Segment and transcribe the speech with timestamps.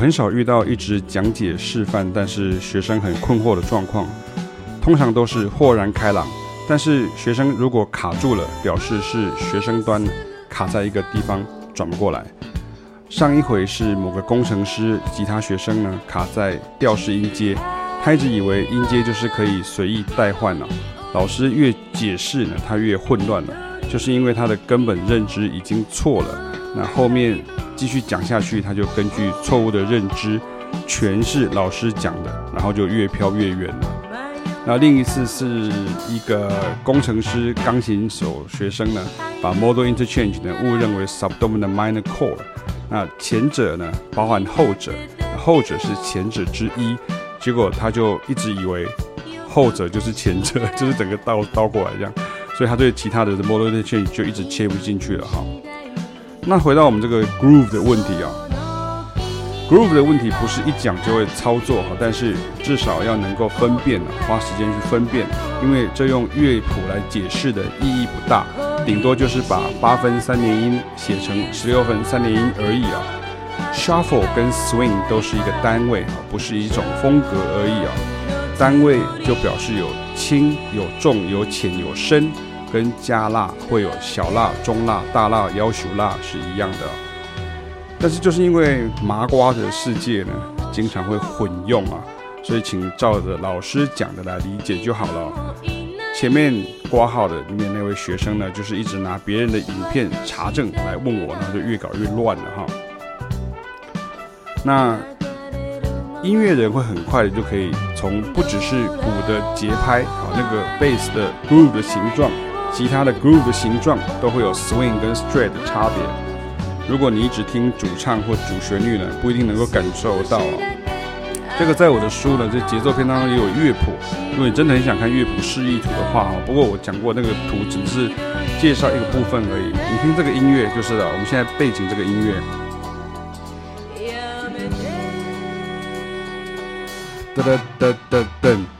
[0.00, 4.08] 很少遇到一直讲解示范，但是学生很困惑的状况，
[4.80, 6.26] 通常都是豁然开朗。
[6.66, 10.02] 但是学生如果卡住了，表示是学生端
[10.48, 11.44] 卡在一个地方
[11.74, 12.24] 转不过来。
[13.10, 17.54] 上一回是某个工程师吉他学生呢卡在调式音阶，
[18.02, 20.66] 他一直以为音阶就是可以随意代换了。
[21.12, 23.54] 老师越解释呢，他越混乱了，
[23.86, 26.54] 就是因为他的根本认知已经错了。
[26.74, 27.38] 那后面
[27.80, 30.38] 继续讲下去，他就根据错误的认知
[30.86, 34.22] 诠释老师讲的，然后就越飘越远了。
[34.66, 35.72] 那另一次是
[36.06, 36.52] 一个
[36.84, 39.02] 工程师钢琴手学生呢，
[39.40, 42.36] 把 modal interchange 呢误认为 subdominant minor chord。
[42.90, 44.92] 那前者呢包含后者，
[45.38, 46.94] 后者是前者之一，
[47.40, 48.86] 结果他就一直以为
[49.48, 52.12] 后者就是前者， 就是整个倒倒过来这样，
[52.58, 55.42] 所以他对其他的 modal interchange 就一直切不进去了哈。
[56.50, 58.26] 那回到我们这个 groove 的问题啊
[59.70, 65.24] ，groove 的问题不是一讲就会操作哈，但是至少要能够分辨啊，花时间去分辨，
[65.62, 68.44] 因为这用乐谱来解释的意义不大，
[68.84, 73.00] 顶多就是把八分三连音写成十六分三连音而已啊。
[73.72, 77.92] Shuffle 跟 swing 都是一个单位啊，不是一种风格而已啊。
[78.58, 82.28] 单位就表示有轻、有重、有浅、有深。
[82.72, 86.78] 跟加辣会有小辣、中辣、大辣、要求辣是一样的，
[87.98, 90.32] 但是就是因为麻瓜的世界呢，
[90.70, 91.98] 经常会混用啊，
[92.42, 95.54] 所以请照着老师讲的来理解就好了。
[96.14, 96.54] 前面
[96.90, 102.66] 挂号的里面那位学生呢，就是一直拿别人的影片查证来问我，然后就越搞越乱了哈。
[104.62, 104.98] 那
[106.22, 112.30] 音乐人会很快的就可以从不只是鼓的节拍啊，那个 bass 的 groove 的形状。
[112.72, 116.02] 吉他的 groove 的形状都会有 swing 跟 straight 的差别。
[116.88, 120.58] 如果你一直听主唱或主旋律呢，不一定能够感受到哦。
[121.58, 123.92] 这个在我的书呢，这节奏片当中也有乐谱。
[124.32, 128.10] 如果你真的很想看乐谱示意图的话啊，不过我讲过那个图只是
[128.58, 129.66] 介绍一个部分而已。
[129.66, 131.06] 你听这个音乐就是了。
[131.06, 132.40] 我们现在背景这个音乐，
[137.36, 138.79] 噔噔噔噔噔。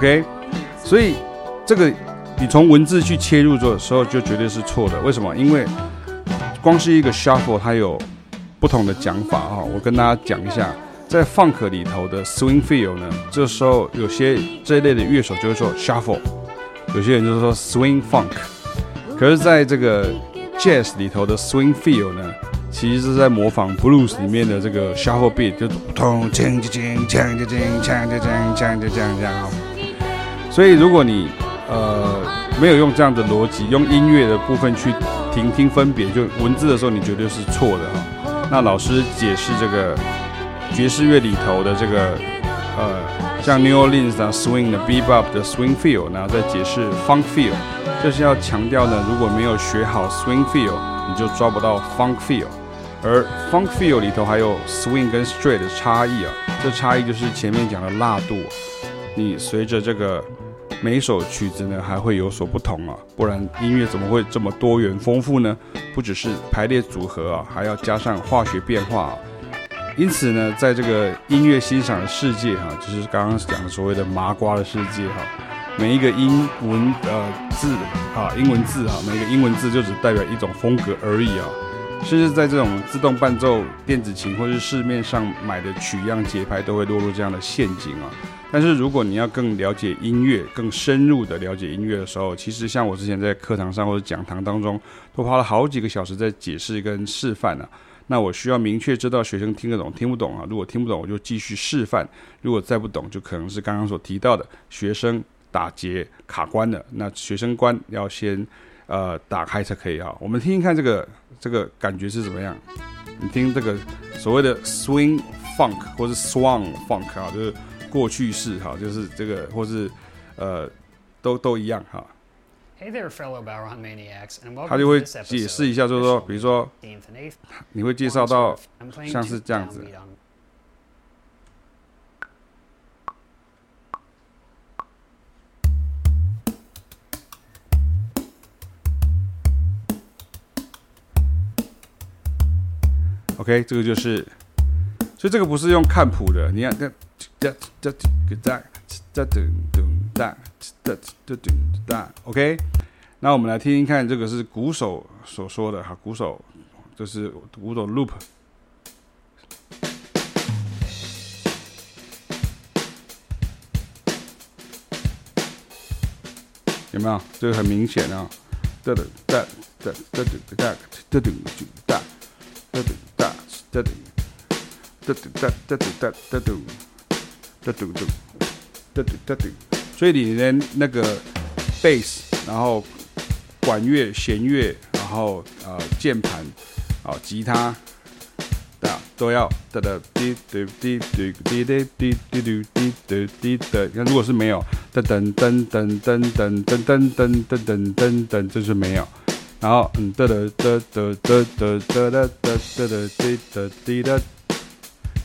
[0.00, 0.24] OK，
[0.82, 1.16] 所以
[1.66, 1.92] 这个
[2.38, 4.98] 你从文字去切入做的时候就绝对是错的。
[5.02, 5.36] 为什么？
[5.36, 5.66] 因为
[6.62, 8.00] 光是一个 shuffle，它有
[8.58, 9.58] 不同的讲法啊。
[9.58, 10.74] 我跟大家讲一下，
[11.06, 16.18] 在 funk 里头的 swing feel 呢，这时候有些这一类的乐手就会说 shuffle，
[16.94, 18.30] 有些人就是说 swing funk。
[19.18, 20.10] 可是在这个
[20.58, 22.32] jazz 里头的 swing feel 呢，
[22.70, 29.69] 其实是在模仿 blues 里面的这个 shuffle beat，就咚锵锵锵锵锵锵锵锵锵锵锵锵锵。
[30.50, 31.28] 所以，如果你
[31.68, 32.20] 呃
[32.60, 34.92] 没有用这样的逻辑，用音乐的部分去
[35.32, 38.48] 听听分别，就文字的时候，你绝对是错的哈。
[38.50, 39.96] 那老师解释这个
[40.74, 42.18] 爵士乐里头的这个
[42.76, 43.00] 呃，
[43.40, 47.52] 像 New Orleans 啊 Swing 的 Bebop 的 Swing Feel，然后再解释 Funk Feel，
[48.02, 50.74] 就是要强调呢，如果没有学好 Swing Feel，
[51.08, 52.46] 你就抓不到 Funk Feel。
[53.02, 58.34] 而 Funk Feel 里头还有 Swing 跟 Straight 的差异啊，这差异就是前面讲的辣度。
[59.14, 60.22] 你随着这个
[60.82, 65.54] 每一首曲子呢，还会有所不同啊，不然音乐怎么会这么多元丰富呢？
[65.94, 69.18] 不只是排列组合啊，还要加上化学变化啊。
[69.98, 75.16] 因此呢，在这个音乐欣赏的世界哈，就是刚刚讲的所谓的麻瓜的世界哈，
[75.76, 77.74] 每一个英文呃字
[78.16, 81.44] 啊，英文字啊，每一个英文字就只代表一种风格而已啊。
[82.02, 88.10] 甚至在这种自动伴奏电子琴或是市面上买的曲样节拍，都会落入这样的陷阱啊。
[88.50, 94.80] 但是如果你要更了解音乐，更深入的了解音乐的时候，其实像我之前在课堂上或者讲堂当中，
[95.14, 97.70] 都花了好几个小时在解释跟示范了啊。
[98.08, 100.44] 那我需要明确知道学生听得懂听不懂啊。
[100.50, 102.04] 如果听不懂，我就继续示范；
[102.42, 106.84] 如果再不懂，就可能是刚刚所提到的学生打结卡关了。
[106.90, 108.44] 那学生关要先
[108.90, 110.14] 呃打开才可以啊。
[110.20, 111.08] 我们听听看这个
[111.40, 112.54] 这个感觉是怎么样？
[113.18, 113.74] 你听这个
[114.18, 115.18] 所谓的 swing
[115.56, 117.54] funk 或是 swung funk 啊，就是。
[117.90, 119.90] 过去式哈，就是这个，或是
[120.36, 120.70] 呃，
[121.20, 122.06] 都都一样哈。
[122.80, 126.70] Hey there, fellow Bowron Maniacs, and welcome 他就会解释一下，就是说，比如说，
[127.72, 128.56] 你会介绍到
[129.08, 129.84] 像是这样子。
[143.40, 144.18] OK，这个就是，
[145.16, 146.92] 所以这个不是用看谱的，你看哒
[147.38, 147.50] 哒
[147.80, 147.90] 哒哒
[148.28, 148.60] 哒
[149.14, 149.32] 哒哒
[150.12, 150.36] 哒
[150.84, 150.94] 哒哒
[151.24, 151.52] 哒哒
[151.86, 152.58] 哒，OK，
[153.20, 156.38] 那我们来听听看，这个是鼓手所说的哈，鼓手
[156.94, 158.10] 就是鼓手 loop，
[166.92, 167.18] 有没有？
[167.38, 168.28] 这个很明显啊，
[168.84, 169.46] 哒哒哒
[169.82, 170.76] 哒哒哒哒哒
[171.08, 171.30] 哒哒
[171.86, 172.02] 哒。
[172.72, 172.82] 哒
[173.72, 173.90] 哒嘟
[175.06, 176.60] 哒嘟哒哒嘟哒哒嘟
[177.64, 178.04] 哒嘟嘟
[178.92, 179.48] 哒嘟哒嘟，
[179.96, 181.16] 所以你连那个
[181.80, 182.84] 贝斯，然后
[183.60, 186.44] 管乐、弦乐，然后呃键盘，
[187.04, 187.72] 啊吉他，
[188.80, 193.86] 啊都要哒哒滴滴滴滴滴滴滴嘟滴嘟滴的。
[193.86, 194.60] 你看，如果是没有
[194.92, 199.06] 噔噔噔噔噔噔噔噔噔噔噔噔，这是没有。
[199.61, 204.21] 然后，嗯，哒哒哒哒哒哒哒哒哒哒哒滴哒滴哒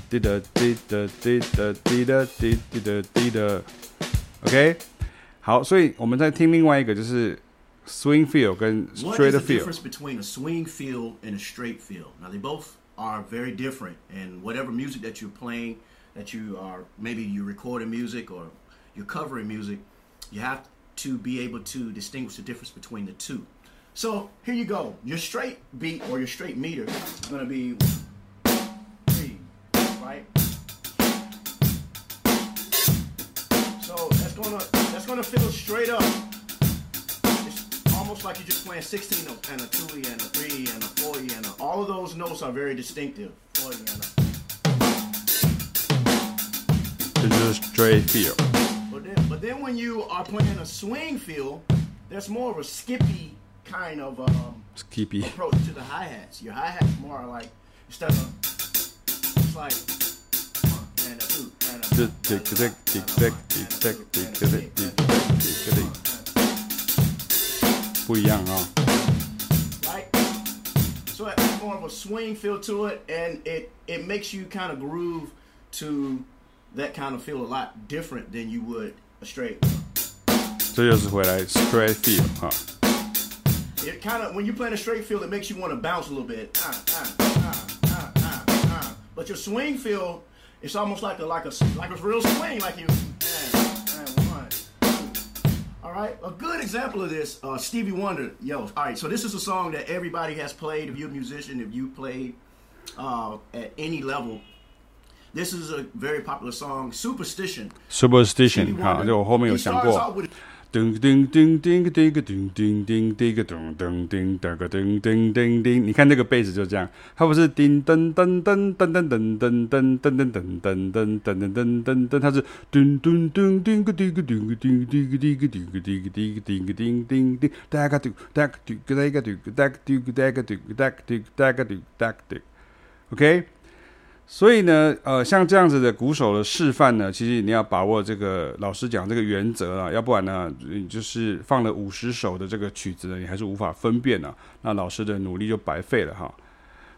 [0.09, 3.62] 滴哒滴哒滴哒滴哒滴滴哒滴哒，
[4.43, 4.77] OK，
[5.41, 7.39] 好，所以我们再听另外一个，就是
[7.87, 11.81] swing feel 跟 straight feel。What is the difference between a swing feel and a straight
[11.81, 12.12] feel?
[12.21, 15.77] Now they both are very different, and whatever music that you're playing,
[16.15, 18.51] that you are maybe you're recording music or
[18.97, 19.79] you're covering music,
[20.33, 20.62] you have
[20.97, 23.45] to be able to distinguish the difference between the two.
[23.98, 24.94] So here you go.
[25.06, 27.78] Your straight beat or your straight meter is going to be
[29.08, 29.38] three,
[30.04, 30.26] right?
[33.82, 36.04] So that's going to that's going to feel straight up.
[37.48, 40.88] It's almost like you're just playing 16 and a 2 and a 3 and a
[40.88, 43.32] 4 and a, all of those notes are very distinctive.
[43.54, 44.26] 4 and a.
[47.30, 48.36] This is straight feel.
[48.92, 51.64] But then, but then when you are playing a swing feel,
[52.10, 53.35] that's more of a skippy
[53.65, 55.25] kind of um, Skippy.
[55.25, 56.43] approach to the hi hats.
[56.43, 57.49] Your hi hats more like
[57.89, 59.73] instead of it's like
[61.09, 63.35] and a two and a tick tick tick tick tick
[63.81, 65.91] tick tick tick tick tick
[68.07, 68.69] 不一样啊。
[69.83, 70.07] Right.
[71.15, 74.47] So it has more of a swing feel to it, and it it makes you
[74.47, 75.31] kind of groove
[75.79, 76.19] to
[76.75, 79.59] that kind of feel a lot different than you would a straight.
[80.75, 82.74] 这就是回来 straight feel 哈。
[83.85, 86.09] it kind of when you play a straight feel, it makes you want to bounce
[86.09, 86.59] a little bit.
[86.65, 90.23] Uh, uh, uh, but your swing feel,
[90.62, 92.87] it's almost like a like a like a real swing, like you.
[94.31, 95.51] one, two.
[95.83, 98.33] All right, a good example of this, uh, Stevie Wonder.
[98.43, 98.99] Yo, all right.
[98.99, 100.89] So this is a song that everybody has played.
[100.89, 102.35] If you're a musician, if you played
[102.97, 104.41] uh, at any level,
[105.33, 107.71] this is a very popular song, Superstition.
[107.89, 110.15] Superstition，好，就我后面有想过。
[110.75, 132.36] 噔噔噔噔噔个噔噔噔噔个噔噔噔噔个噔噔噔噔，你看这个贝斯就这样，它不是叮噔噔噔噔噔噔噔噔噔噔噔噔噔噔噔噔噔，它是噔噔噔噔个噔个噔个噔个噔个噔个噔个噔个噔个噔噔噔，哒个嘟哒个嘟个哒个嘟个哒个嘟个哒个嘟个哒个嘟哒个嘟哒个嘟
[133.12, 133.55] ，OK。
[134.27, 146.34] 所以呢，呃，像这样子的鼓手的示范呢，其实你要把握这个老师讲这个原则啊，要不然呢，你就是放了五十首的这个曲子呢，你还是无法分辨呢，那老师的努力就白费了哈。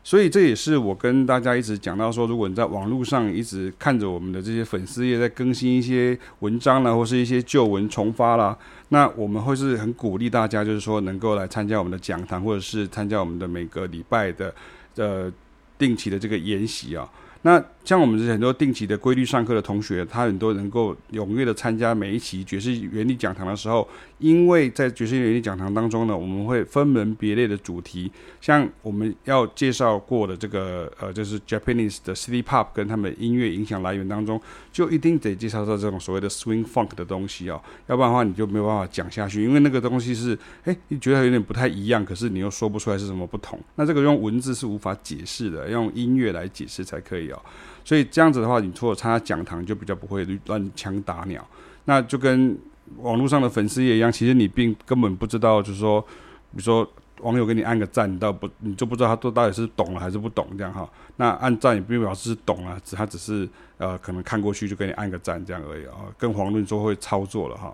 [0.05, 8.57] 所以这也是我跟大家一直讲到说，如果你在网络上一直看着我们的这些粉丝页在更新一些文章啦，或是一些旧文重发啦，
[8.88, 14.55] 那我们会是很鼓励大家，就是说能够来参加我们的讲堂，或者是参加我们的每个礼拜的
[14.96, 15.29] 呃。
[15.77, 17.10] 定期的这个研习啊，
[17.41, 23.88] 那像我们这很多定期的规律上课的同学，他很多能够踊跃的参加每一期爵士原理讲堂的时候，
[24.20, 47.41] 因为在爵士原理讲堂当中呢，我们会分门别类的主题，像我们要介绍过的这个呃，就是 Japanese 的 City Pop 跟他们音乐影响来源当中，就一定得介绍到这种所谓的 Swing Funk 的东西哦，要不然的话你就没有办法讲下去，因为那个东西是，哎，你觉得有点不太一样，可是你又说不出来是什么不同，那这个用文字是无法解释的，用音乐来解释才可以哦。
[47.88, 51.41] 所以这样子的话，你除了参加讲堂，就比较不会乱枪打鸟。
[51.86, 52.60] 那就跟
[52.98, 56.86] 网络上的粉丝也一样，其实你并根本不知道，就是说，比如说
[57.22, 60.86] 网友给你按个赞，你倒不，你就不知道他都到底是懂了还是不懂这样哈。
[61.15, 66.12] 那按赞也并不表示是懂了，只他只是呃可能看过去就给你按个赞这样而已啊。
[66.17, 67.74] 跟遑论说会操作了哈。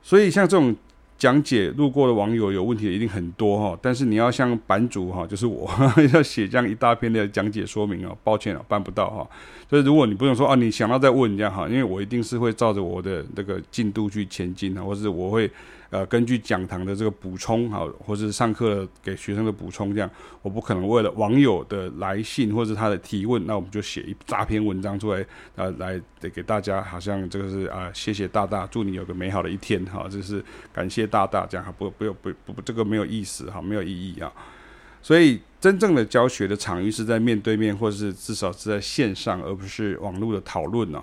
[0.00, 0.72] 所以像这种
[1.18, 5.70] 讲解路过的网友有问题的一定很多哈，但是你要像版主哈，就是我
[6.14, 9.28] 要写这样一大篇的讲解说明哦，抱歉哦，办不到哈。
[9.68, 15.50] 所以如果你不用说啊，你想要再问这样哈，因为我一定是会照着我的那个进度去前进啊，或是我会。
[15.90, 20.10] 呃，根据讲堂的这个补充，好，或是上课给学生的补充，这样，
[20.42, 25.24] 我不可能为了网友的来信或者他的提问，那我们就写一大篇文章出来，
[25.54, 26.00] 呃，来
[26.34, 34.32] 给大家，好像这个是啊，谢谢大大，祝你有个美好的一天，哈，这是感谢大大，这样哈，不，不，不，不，不，这个没有意思，哈，没有意义啊。
[35.02, 41.00] 所以，真正的教学的场域是在面对面，或是至少是在线上，而不是网络的讨论呢。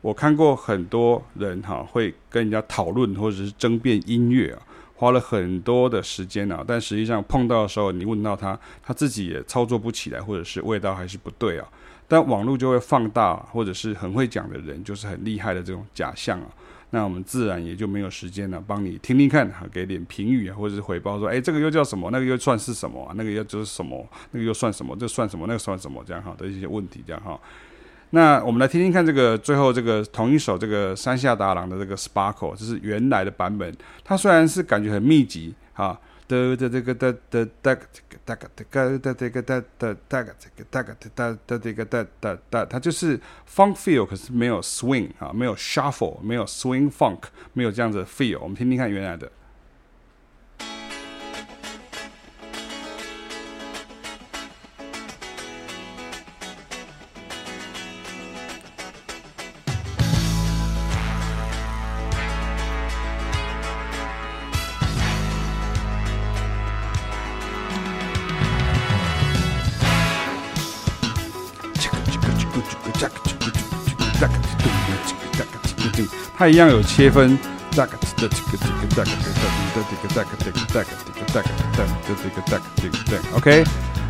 [0.00, 4.62] 我看过很多人哈，会跟人家讨论或者是争辩音乐啊，
[4.94, 11.68] 花了很多的时间啊，但实际上碰到的时候，你问到他，他自己也操作不起来，或者是味道还是不对啊。
[12.06, 16.46] 但网络就会放大，或者是很会讲的人，就是很厉害的这种假象啊。
[16.90, 22.08] 那我们自然也就没有时间了，帮你听听看哈，给点评语啊，或者是回报说，哎，这个又叫什么？
[22.10, 23.12] 那个又算是什么？
[23.14, 24.06] 那个又就是什么？
[24.30, 24.96] 那个又算什么？
[24.96, 25.46] 这算什么？
[25.46, 26.02] 那个算什么？
[26.06, 27.38] 这样哈的一些问题，这样哈。
[28.10, 33.74] 那我们来听听看这个最后这个同一首这个山下达郎的这个 Sparkle，这是原来的版本。
[34.02, 47.18] 它虽然是感觉很密集啊，的的这个的的的这个的个的的这个的的的这个的个的的这个的的的，它就是 funk feel，可是没有 swing 啊，没有 shuffle，没有 swing funk，
[47.52, 48.38] 没有这样子的 feel。
[48.40, 49.30] 我们听听看原来的。
[76.36, 77.38] 它一样有切分，
[77.70, 80.86] 这个这个这个这个这个这个这个这个
[81.28, 81.48] 这个
[82.06, 83.64] 这个这个这个 OK。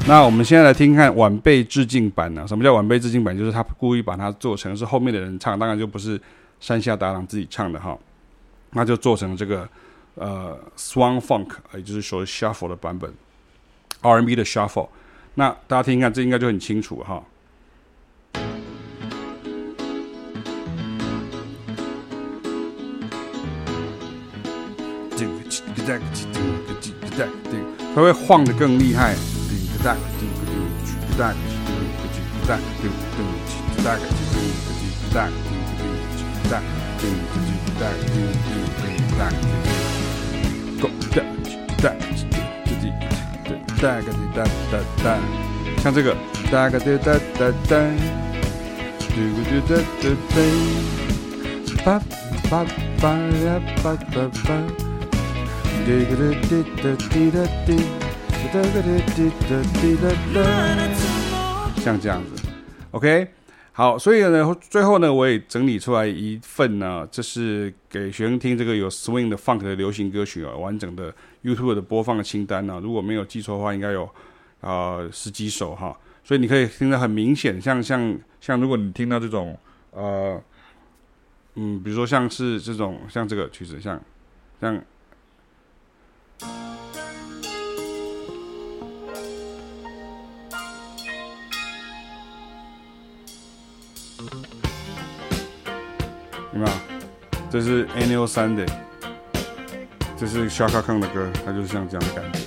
[0.07, 2.47] 那我们现在来听看晚辈致敬版呢？
[2.49, 3.37] 什么叫晚辈致敬版？
[3.37, 6.19] 就是他故意把它做成是后面的人唱，当然就不是
[6.61, 7.99] 山下达郎自己唱的哈。
[8.71, 9.69] 那就做成这个
[10.15, 13.13] 呃 Swan Funk，也就是说 Shuffle 的版本
[14.01, 14.89] ，R&B 的 Shuffle。
[15.35, 17.23] 那大家听一看，这应该就很清楚哈。
[27.95, 29.15] 它会晃得更厉害。
[45.83, 46.17] 像这个，
[46.51, 47.09] 哒个哒哒
[47.39, 47.73] 哒哒，
[48.99, 49.71] 嘟个嘟哒
[50.03, 50.43] 哒哒，
[51.85, 51.87] 叭
[52.51, 52.53] 叭
[53.01, 53.47] 叭呀
[53.83, 54.88] 叭叭叭。
[61.77, 62.47] 像这样子
[62.91, 63.27] ，OK，
[63.73, 71.11] 好，所以呢，最后呢，我也整理出来一份呢，这是给学生听这个有 swing 的 funk 的流行歌曲啊，完整的
[71.43, 74.07] YouTube 的播放的清单呢，如果没有记错的话，应该有
[74.61, 79.59] 啊、十几首哈，所以你可以听得很明显，像像像如果你听到这种
[79.93, 80.39] 呃，
[81.55, 83.99] 嗯，比如说像是这种像这个曲子，像
[84.61, 84.79] 像。
[97.59, 98.69] 这是 Annual Sunday，
[100.17, 102.39] 这是 Shaka Khan 的歌，它就是像这样的感觉。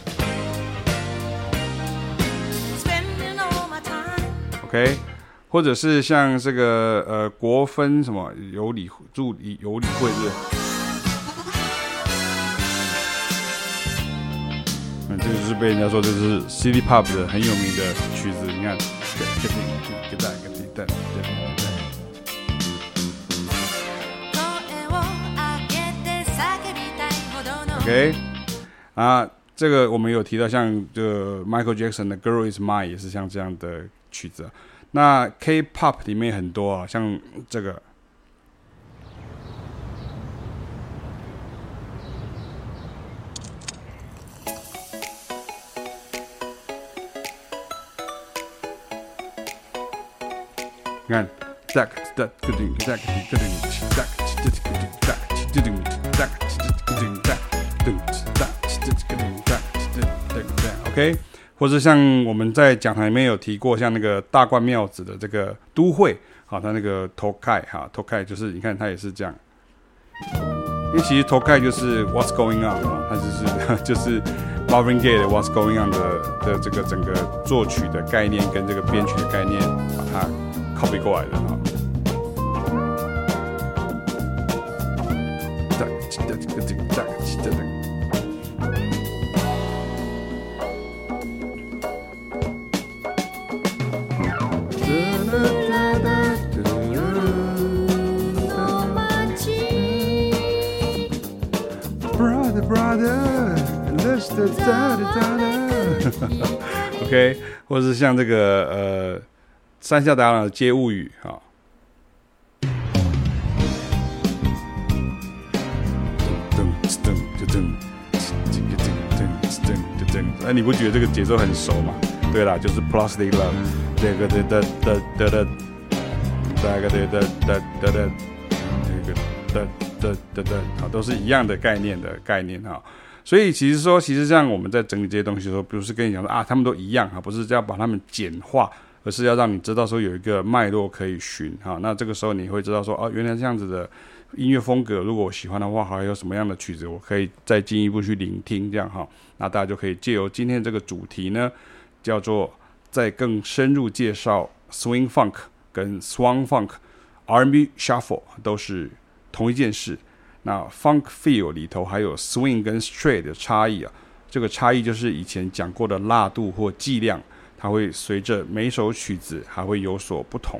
[4.64, 4.96] OK，
[5.50, 10.32] 或者是像这个呃国分什么有理助理有理会日，
[15.10, 19.56] 嗯，这个就是被人家说这是 City Pop 的很有名的曲子，你看，给给给
[20.12, 21.51] 给大给给大给。
[27.82, 28.14] ok
[28.94, 34.48] 啊这个我们有提到像这 michael jackson 的 girl is mine 也是像这样的曲子
[34.92, 37.20] 那 k pop 里面很多啊像
[37.50, 37.82] 这个
[51.08, 51.28] 你看
[51.70, 53.00] duck duck gooding duck
[53.32, 53.56] gooding
[53.96, 54.08] duck
[54.38, 55.20] gooding duck gooding duck
[55.52, 56.30] gooding duck
[56.86, 57.51] gooding duck
[60.92, 61.16] OK，
[61.58, 69.34] 或者像我们在讲台里面有提过，像那个大贯妙子的这个都会，好，他那个 Tokai 哈，Tokai 就是你看他也是这样。
[70.92, 74.22] 因为其实 Tokai 就是 What's Going On 啊，它就是 就是
[74.68, 77.14] Marvin Gaye 的 What's Going On 的的这个整个
[77.46, 79.62] 作曲的概念跟这个编曲的概念，
[79.98, 80.28] 把它
[80.78, 81.58] copy 过来的哈。
[107.04, 109.22] OK，或者是像这个呃，
[109.80, 111.42] 山下达郎的《街物语》哈，
[116.52, 116.64] 噔噔
[117.04, 117.56] 噔噔噔噔
[118.48, 118.80] 噔噔
[119.18, 119.20] 噔
[119.66, 119.68] 噔
[120.08, 120.12] 噔
[120.48, 121.94] 噔，你不觉得这个节奏很熟吗？
[122.34, 123.54] 对了，就是 Plastic Love，
[123.98, 125.48] 那个的的的的的，
[126.64, 128.10] 那个的的的的的，
[128.88, 129.14] 那个
[129.54, 129.68] 的
[130.00, 132.82] 的的的，好，都是一样的概念的概念哈。
[133.24, 138.70] 所以其实说，其实像我们在整理这些东西的时候，比如是跟你讲说啊，他们都一样哈，不是要把它们简化，
[139.04, 141.78] 而是要让你知道说有一个脉络可以循哈。
[141.82, 143.90] 那这个时候你会知道说，哦，原来这样子的
[144.38, 149.08] 音乐风格，如果我喜欢的话，还有什么样的曲子，我可以再进一步去聆听这样哈。
[149.38, 151.52] 那大家就可以借由今天这个主题呢，
[152.02, 152.52] 叫做
[152.90, 155.34] 再更深入介绍 Swing Funk
[155.72, 156.72] 跟 Swan Funk、
[157.26, 158.90] R&B Shuffle 都是
[159.32, 159.98] 同一件事。
[160.44, 163.92] 那 Funk Feel 里头还有 Swing 跟 Straight 的差异啊，
[164.30, 167.22] 这个差异就是以前讲过的辣度或剂量，
[167.58, 170.60] 它会随着每首曲子还会有所不同。